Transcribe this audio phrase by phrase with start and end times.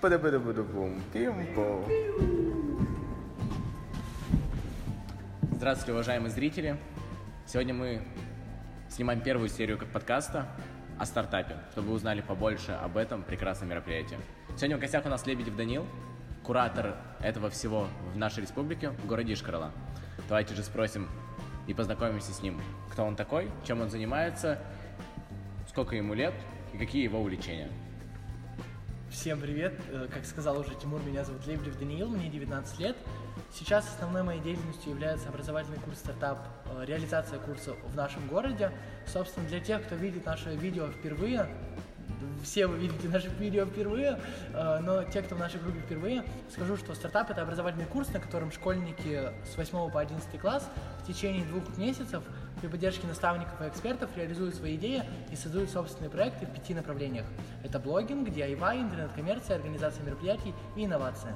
[0.00, 0.98] Пада-пада-пада-бум.
[1.12, 1.84] Пим-пом.
[5.52, 6.78] Здравствуйте, уважаемые зрители!
[7.44, 8.00] Сегодня мы
[8.88, 10.46] снимаем первую серию подкаста
[10.98, 14.16] о стартапе, чтобы вы узнали побольше об этом прекрасном мероприятии.
[14.56, 15.84] Сегодня в гостях у нас Лебедев Данил,
[16.44, 19.70] куратор этого всего в нашей республике, в городе Ишкарала.
[20.28, 21.08] Давайте же спросим
[21.66, 22.58] и познакомимся с ним.
[22.90, 24.62] Кто он такой, чем он занимается,
[25.68, 26.32] сколько ему лет
[26.72, 27.68] и какие его увлечения.
[29.10, 29.74] Всем привет!
[29.90, 32.96] Э, Как сказал уже Тимур, меня зовут Лебедев Даниил, мне 19 лет.
[33.52, 38.70] Сейчас основной моей деятельностью является образовательный курс стартап, э, реализация курса в нашем городе.
[39.06, 41.48] Собственно, для тех, кто видит наше видео впервые,
[42.44, 44.20] все вы видите наше видео впервые,
[44.52, 48.20] э, но те, кто в нашей группе впервые, скажу, что стартап– это образовательный курс, на
[48.20, 50.68] котором школьники с 8 по 11 класс
[51.02, 52.22] в течение двух месяцев
[52.60, 57.26] при поддержке наставников и экспертов реализуют свои идеи и создают собственные проекты в пяти направлениях.
[57.64, 61.34] Это блогинг, DIY, интернет-коммерция, организация мероприятий и инновация.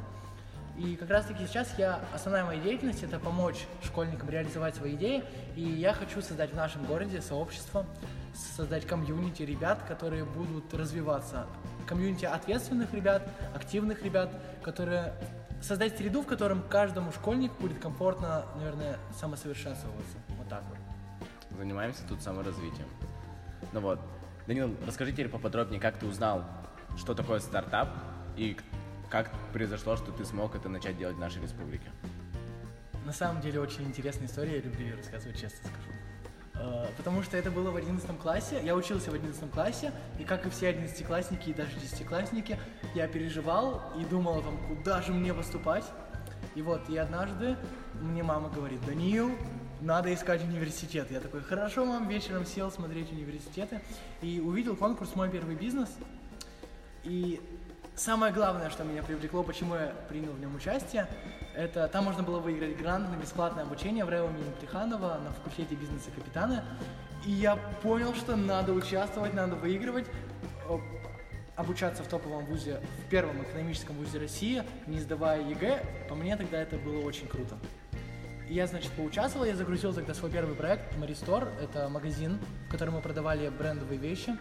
[0.77, 5.23] И как раз таки сейчас я, основная моя деятельность это помочь школьникам реализовать свои идеи.
[5.55, 7.87] И я хочу создать в нашем городе сообщество,
[8.57, 11.47] создать комьюнити ребят, которые будут развиваться.
[11.87, 14.31] Комьюнити ответственных ребят, активных ребят,
[14.63, 15.15] которые
[15.63, 20.19] создать среду, в котором каждому школьнику будет комфортно, наверное, самосовершенствоваться.
[20.37, 20.84] Вот так вот.
[21.57, 22.89] Занимаемся тут саморазвитием.
[23.73, 24.01] Ну вот,
[24.47, 26.45] Данил, расскажи теперь поподробнее, как ты узнал,
[26.97, 27.89] что такое стартап
[28.37, 28.57] и
[29.11, 31.91] как произошло, что ты смог это начать делать в нашей республике.
[33.05, 35.91] На самом деле очень интересная история, я люблю ее рассказывать, честно скажу.
[36.55, 40.47] Э, Потому что это было в 11 классе, я учился в 11 классе, и как
[40.47, 42.59] и все 11-классники и даже 10-классники,
[42.95, 45.85] я переживал и думал, там, куда же мне поступать.
[46.55, 47.57] И вот, и однажды
[48.01, 49.33] мне мама говорит, Даниил,
[49.81, 51.11] надо искать университет.
[51.11, 53.81] Я такой, хорошо, мам, вечером сел смотреть университеты,
[54.23, 55.89] и увидел конкурс «Мой первый бизнес»,
[57.05, 57.41] и
[57.95, 61.07] самое главное, что меня привлекло, почему я принял в нем участие,
[61.55, 65.75] это там можно было выиграть грант на бесплатное обучение в РЭО имени Плеханова на факультете
[65.75, 66.65] бизнеса капитана.
[67.25, 70.07] И я понял, что надо участвовать, надо выигрывать,
[71.57, 76.07] обучаться в топовом вузе, в первом экономическом вузе России, не сдавая ЕГЭ.
[76.09, 77.57] По мне тогда это было очень круто.
[78.49, 81.49] Я, значит, поучаствовал, я загрузил тогда свой первый проект Маристор.
[81.63, 82.39] Это магазин,
[82.69, 84.37] в котором мы продавали брендовые вещи.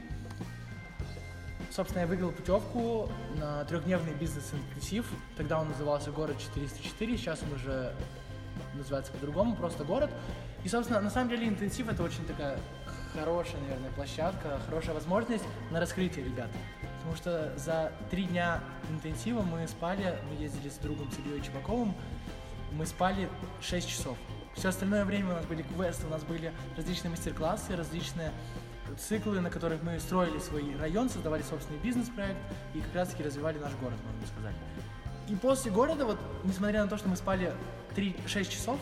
[1.71, 5.09] Собственно, я выиграл путевку на трехдневный бизнес-интенсив.
[5.37, 7.95] Тогда он назывался «Город 404», сейчас он уже
[8.75, 10.11] называется по-другому, просто «Город».
[10.63, 12.59] И, собственно, на самом деле интенсив– это очень такая
[13.13, 16.49] хорошая, наверное, площадка, хорошая возможность на раскрытие ребят.
[16.97, 18.61] Потому что за три дня
[18.91, 21.95] интенсива мы спали, мы ездили с другом с Ильей Чебаковым,
[22.73, 23.29] мы спали
[23.61, 24.17] 6 часов.
[24.55, 28.31] Все остальное время у нас были квесты, у нас были различные мастер-классы, различные
[28.97, 32.37] циклы, на которых мы строили свой район, создавали собственный бизнес-проект
[32.73, 34.55] и как раз-таки развивали наш город, можно сказать.
[35.29, 37.53] И после города, вот, несмотря на то, что мы спали
[37.95, 38.79] 3-6 часов,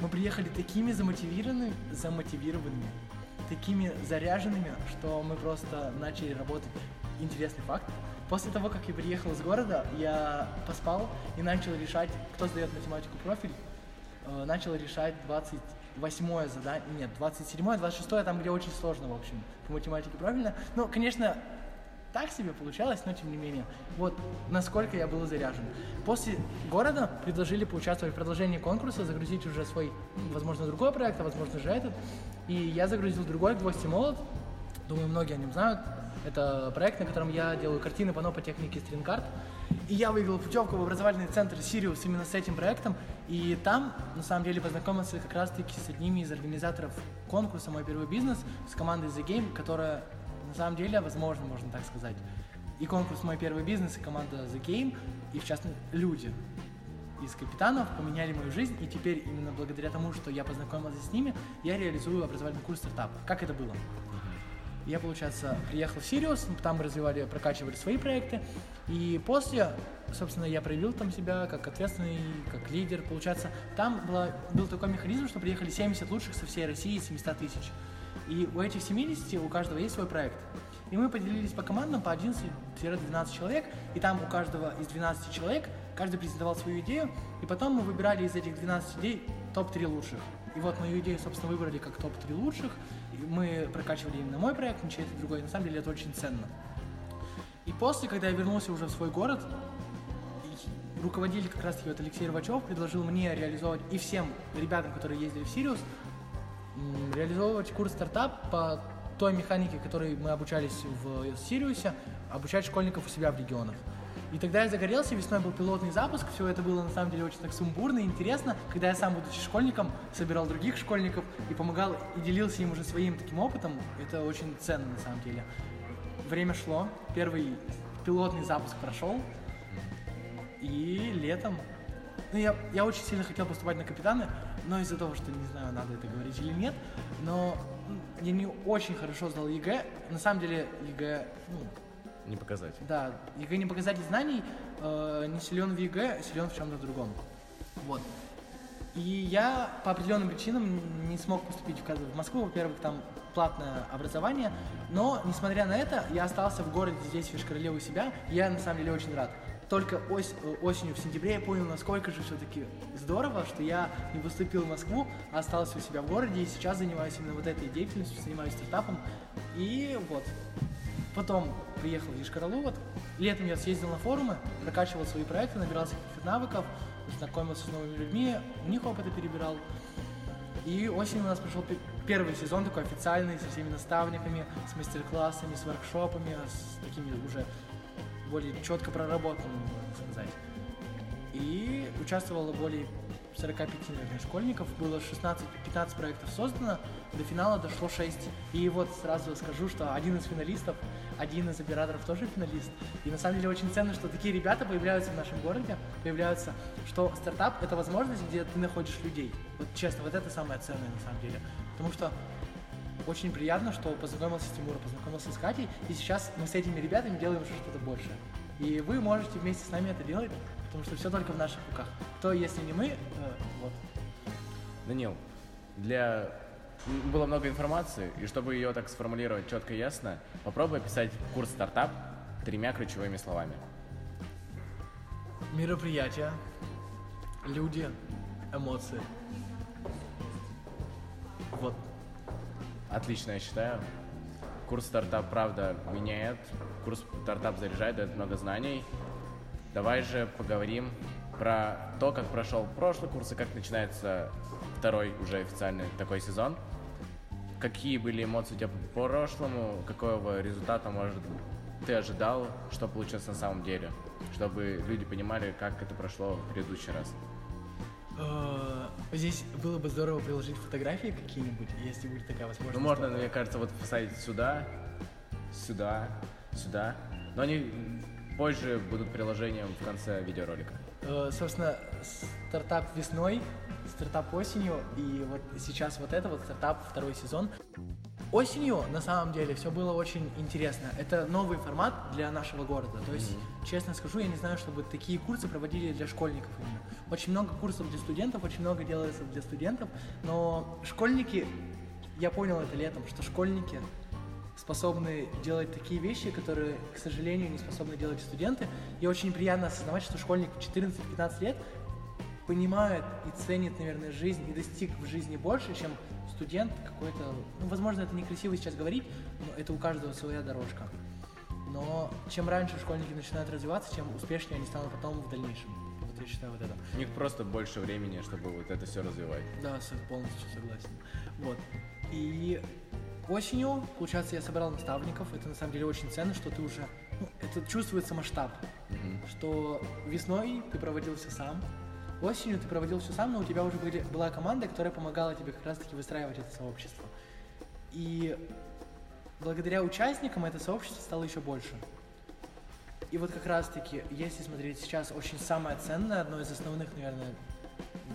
[0.00, 2.86] мы приехали такими замотивированными, замотивированными,
[3.48, 6.68] такими заряженными, что мы просто начали работать.
[7.22, 7.84] Интересный факт.
[8.28, 13.16] После того, как я приехал из города, я поспал и начал решать, кто сдает математику
[13.22, 13.52] профиль,
[14.26, 19.74] э, начал решать 28 задание, нет, 27 26 там, где очень сложно, в общем, по
[19.74, 20.52] математике правильно.
[20.74, 21.36] Ну, конечно,
[22.12, 23.64] так себе получалось, но тем не менее.
[23.98, 24.18] Вот
[24.50, 25.64] насколько я был заряжен.
[26.04, 26.36] После
[26.72, 29.92] города предложили поучаствовать в продолжении конкурса, загрузить уже свой,
[30.32, 31.94] возможно, другой проект, а возможно же этот.
[32.48, 34.18] И я загрузил другой «Гвоздь и молот».
[34.88, 35.78] Думаю, многие о нем знают.
[36.24, 39.24] Это проект, на котором я делаю картины по по технике стринкарт.
[39.88, 42.94] И я выиграл путевку в образовательный центр «Сириус» именно с этим проектом.
[43.28, 46.92] И там, на самом деле, познакомился как раз-таки с одними из организаторов
[47.28, 48.38] конкурса «Мой первый бизнес»,
[48.68, 50.04] с командой The Game, которая,
[50.46, 52.16] на самом деле, возможно, можно так сказать,
[52.78, 54.96] и конкурс «Мой первый бизнес», и команда The Game,
[55.32, 56.32] и, в частности, люди
[57.22, 61.34] из капитанов поменяли мою жизнь, и теперь именно благодаря тому, что я познакомился с ними,
[61.64, 63.10] я реализую образовательный курс стартап.
[63.26, 63.72] Как это было?
[64.86, 68.40] Я, получается, приехал в Сириус, там мы развивали, прокачивали свои проекты.
[68.88, 69.70] И после,
[70.12, 72.18] собственно, я проявил там себя как ответственный,
[72.50, 73.02] как лидер.
[73.02, 77.70] Получается, там была, был такой механизм, что приехали 70 лучших со всей России, 700 тысяч.
[78.28, 80.34] И у этих 70 у каждого есть свой проект.
[80.90, 83.64] И мы поделились по командам по 11-12 человек,
[83.94, 87.10] и там у каждого из 12 человек каждый презентовал свою идею,
[87.42, 89.22] и потом мы выбирали из этих 12 идей
[89.54, 90.18] топ-3 лучших.
[90.54, 92.72] И вот мою идею, собственно, выбрали как топ-3 лучших,
[93.12, 95.42] и мы прокачивали именно мой проект, ничей это другой.
[95.42, 96.46] На самом деле это очень ценно.
[97.64, 99.40] И после, когда я вернулся уже в свой город,
[101.02, 104.26] руководитель как раз таки вот Алексей Рвачев предложил мне реализовывать и всем
[104.56, 105.78] ребятам, которые ездили в Сириус,
[107.14, 108.82] реализовывать курс стартап по
[109.18, 111.94] той механике, которой мы обучались в Сириусе,
[112.30, 113.76] обучать школьников у себя в регионах.
[114.32, 117.38] И тогда я загорелся, весной был пилотный запуск, все это было на самом деле очень
[117.38, 122.20] так сумбурно и интересно, когда я сам, будучи школьником, собирал других школьников и помогал, и
[122.20, 125.44] делился им уже своим таким опытом, это очень ценно на самом деле.
[126.30, 127.58] Время шло, первый
[128.06, 129.20] пилотный запуск прошел,
[130.62, 131.58] и летом,
[132.32, 134.28] ну я, я очень сильно хотел поступать на Капитаны,
[134.66, 136.72] но из-за того, что не знаю, надо это говорить или нет,
[137.20, 137.54] но
[138.22, 141.66] я не очень хорошо сдал ЕГЭ, на самом деле ЕГЭ, ну,
[142.26, 142.82] не показатель.
[142.88, 144.42] Да, ЕГЭ не показатель знаний,
[144.80, 147.12] э, не силен в ЕГЭ, а силен в чем-то другом.
[147.86, 148.00] Вот.
[148.94, 152.44] И я по определенным причинам не смог поступить в, Москву.
[152.44, 153.00] Во-первых, там
[153.34, 154.52] платное образование,
[154.90, 158.58] но, несмотря на это, я остался в городе здесь, в Йошкар-Оле у себя, я на
[158.58, 159.30] самом деле очень рад.
[159.70, 164.20] Только ось, э, осенью, в сентябре я понял, насколько же все-таки здорово, что я не
[164.20, 167.68] поступил в Москву, а остался у себя в городе, и сейчас занимаюсь именно вот этой
[167.68, 168.98] деятельностью, занимаюсь стартапом.
[169.56, 170.24] И вот,
[171.14, 171.52] Потом
[171.82, 172.72] приехал в Ешкаралу,
[173.18, 176.64] летом я съездил на форумы, прокачивал свои проекты, набирался каких-то навыков,
[177.18, 179.56] знакомился с новыми людьми, у них опыты перебирал.
[180.64, 181.64] И осенью у нас прошел
[182.06, 187.44] первый сезон такой официальный, со всеми наставниками, с мастер-классами, с воркшопами, с такими уже
[188.30, 190.32] более четко проработанными, можно сказать.
[191.32, 192.86] И участвовало более
[193.36, 196.78] 45, наверное, школьников, было 16-15 проектов создано,
[197.12, 198.18] до финала дошло 6.
[198.52, 200.76] И вот сразу скажу, что один из финалистов,
[201.18, 202.70] один из операторов тоже финалист.
[203.04, 206.52] И на самом деле очень ценно, что такие ребята появляются в нашем городе, появляются,
[206.86, 209.32] что стартап— это возможность, где ты находишь людей.
[209.58, 211.40] Вот честно, вот это самое ценное на самом деле.
[211.72, 212.12] Потому что
[213.06, 217.18] очень приятно, что познакомился с Тимуром, познакомился с Катей, и сейчас мы с этими ребятами
[217.18, 218.14] делаем что-то большее.
[218.60, 220.30] И вы можете вместе с нами это делать,
[220.72, 221.86] потому что все только в наших руках.
[222.18, 222.96] Кто, если не мы, э,
[223.60, 223.72] вот.
[224.88, 225.14] Данил,
[225.76, 226.30] для
[227.12, 231.90] было много информации, и чтобы ее так сформулировать четко и ясно, попробуй описать курс стартап
[232.46, 233.52] тремя ключевыми словами.
[235.52, 236.32] Мероприятия,
[237.46, 237.90] люди,
[238.50, 239.00] эмоции.
[241.60, 241.74] Вот.
[242.88, 243.78] Отлично, я считаю.
[244.70, 246.38] Курс стартап, правда, меняет.
[246.84, 248.82] Курс стартап заряжает, дает много знаний.
[249.74, 250.90] Давай же поговорим
[251.38, 254.30] про то, как прошел прошлый курс и как начинается
[254.78, 256.56] второй уже официальный такой сезон.
[257.58, 259.82] Какие были эмоции у тебя по прошлому?
[259.86, 261.16] Какого результата, может,
[261.86, 262.48] ты ожидал?
[262.70, 263.90] Что получилось на самом деле?
[264.34, 267.14] Чтобы люди понимали, как это прошло в предыдущий раз.
[268.18, 272.78] Э, здесь было бы здорово приложить фотографии какие-нибудь, если будет такая возможность.
[272.78, 274.66] Ну, можно, мне кажется, вот поставить сюда,
[275.52, 276.08] сюда,
[276.52, 276.94] сюда.
[277.36, 277.72] Но они
[278.36, 280.74] позже будут приложением в конце видеоролика.
[281.02, 281.76] Э, собственно,
[282.48, 283.40] стартап весной,
[283.88, 287.50] стартап осенью, и вот сейчас вот это вот стартап второй сезон.
[288.30, 290.88] Осенью, на самом деле, все было очень интересно.
[290.98, 292.98] Это новый формат для нашего города.
[293.04, 293.66] То есть, mm-hmm.
[293.66, 296.80] честно скажу, я не знаю, чтобы такие курсы проводили для школьников именно.
[297.10, 299.88] Очень много курсов для студентов, очень много делается для студентов,
[300.22, 301.46] но школьники,
[302.18, 303.78] я понял это летом, что школьники
[304.62, 308.68] способны делать такие вещи, которые, к сожалению, не способны делать студенты.
[309.00, 311.56] И очень приятно осознавать, что школьник в 14-15 лет
[312.46, 315.90] понимает и ценит, наверное, жизнь и достиг в жизни больше, чем
[316.36, 317.34] студент какой-то...
[317.60, 319.02] Ну, возможно, это некрасиво сейчас говорить,
[319.40, 320.88] но это у каждого своя дорожка.
[321.70, 325.74] Но чем раньше школьники начинают развиваться, тем успешнее они станут потом в дальнейшем.
[326.02, 326.76] Вот я считаю вот это.
[326.94, 329.42] У них просто больше времени, чтобы вот это все развивать.
[329.60, 330.90] Да, полностью согласен.
[331.40, 331.58] Вот.
[332.12, 332.60] И
[333.28, 335.32] Осенью, получается, я собрал наставников.
[335.34, 336.86] Это на самом деле очень ценно, что ты уже...
[337.20, 338.50] Ну, это чувствуется масштаб.
[338.88, 339.28] Mm-hmm.
[339.28, 341.62] Что весной ты проводил все сам,
[342.20, 345.52] осенью ты проводил все сам, но у тебя уже были, была команда, которая помогала тебе
[345.52, 347.04] как раз-таки выстраивать это сообщество.
[347.92, 348.36] И
[349.40, 351.74] благодаря участникам это сообщество стало еще больше.
[353.10, 357.34] И вот как раз-таки, если смотреть сейчас, очень самое ценное, одно из основных, наверное,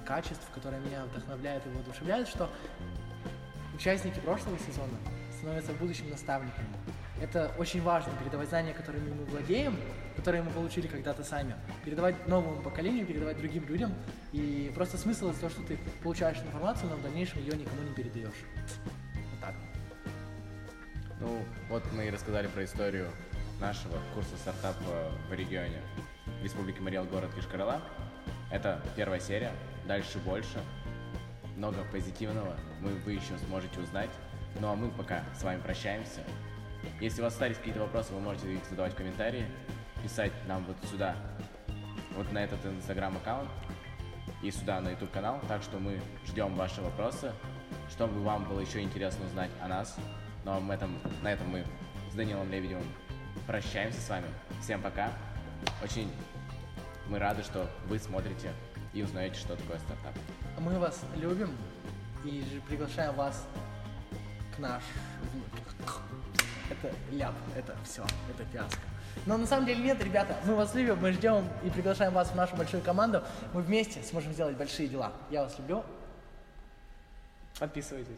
[0.05, 2.49] качеств, которое меня вдохновляет и воодушевляет, что
[3.77, 4.98] участники прошлого сезона
[5.38, 6.67] становятся будущими наставниками.
[7.22, 9.75] Это очень важно, передавать знания, которыми мы владеем,
[10.15, 11.55] которые мы получили когда-то сами,
[11.86, 13.93] передавать новому поколению, передавать другим людям.
[14.34, 17.93] И просто смысл из того, что ты получаешь информацию, но в дальнейшем ее никому не
[17.93, 18.41] передаешь.
[19.15, 19.55] Вот так.
[21.19, 23.07] Ну, вот мы и рассказали про историю
[23.60, 25.81] нашего курса стартапа в регионе
[26.43, 27.81] Республики Мариэл, город Кишкарала.
[28.51, 29.51] Это первая серия,
[29.88, 30.60] дальше больше
[31.57, 34.11] много позитивного мы, вы еще сможете узнать.
[34.59, 36.21] Ну а мы пока с вами прощаемся.
[37.01, 39.45] Если у вас остались какие-то вопросы, вы можете их задавать в комментарии,
[40.03, 41.15] писать нам вот сюда,
[42.15, 43.49] вот на этот инстаграм-аккаунт
[44.41, 45.41] и сюда на YouTube канал.
[45.47, 47.33] Так что мы ждем ваши вопросы,
[47.89, 49.97] чтобы вам было еще интересно узнать о нас.
[50.45, 51.65] Ну а этом, на этом мы
[52.11, 52.85] с Данилом Лебедевым
[53.47, 54.27] прощаемся с вами.
[54.61, 55.11] Всем пока.
[55.83, 56.11] Очень
[57.07, 58.51] мы рады, что вы смотрите
[58.94, 60.13] и узнаете, что такое стартап.
[60.60, 61.56] Мы вас любим
[62.24, 63.46] и же приглашаем вас
[64.56, 64.84] к наш...
[66.70, 68.82] Это ляп, это все, это фиаско.
[69.25, 72.36] Но на самом деле нет, ребята, мы вас любим, мы ждем и приглашаем вас в
[72.36, 73.24] нашу большую команду.
[73.53, 75.13] Мы вместе сможем сделать большие дела.
[75.29, 75.84] Я вас люблю.
[77.60, 78.17] Подписывайтесь.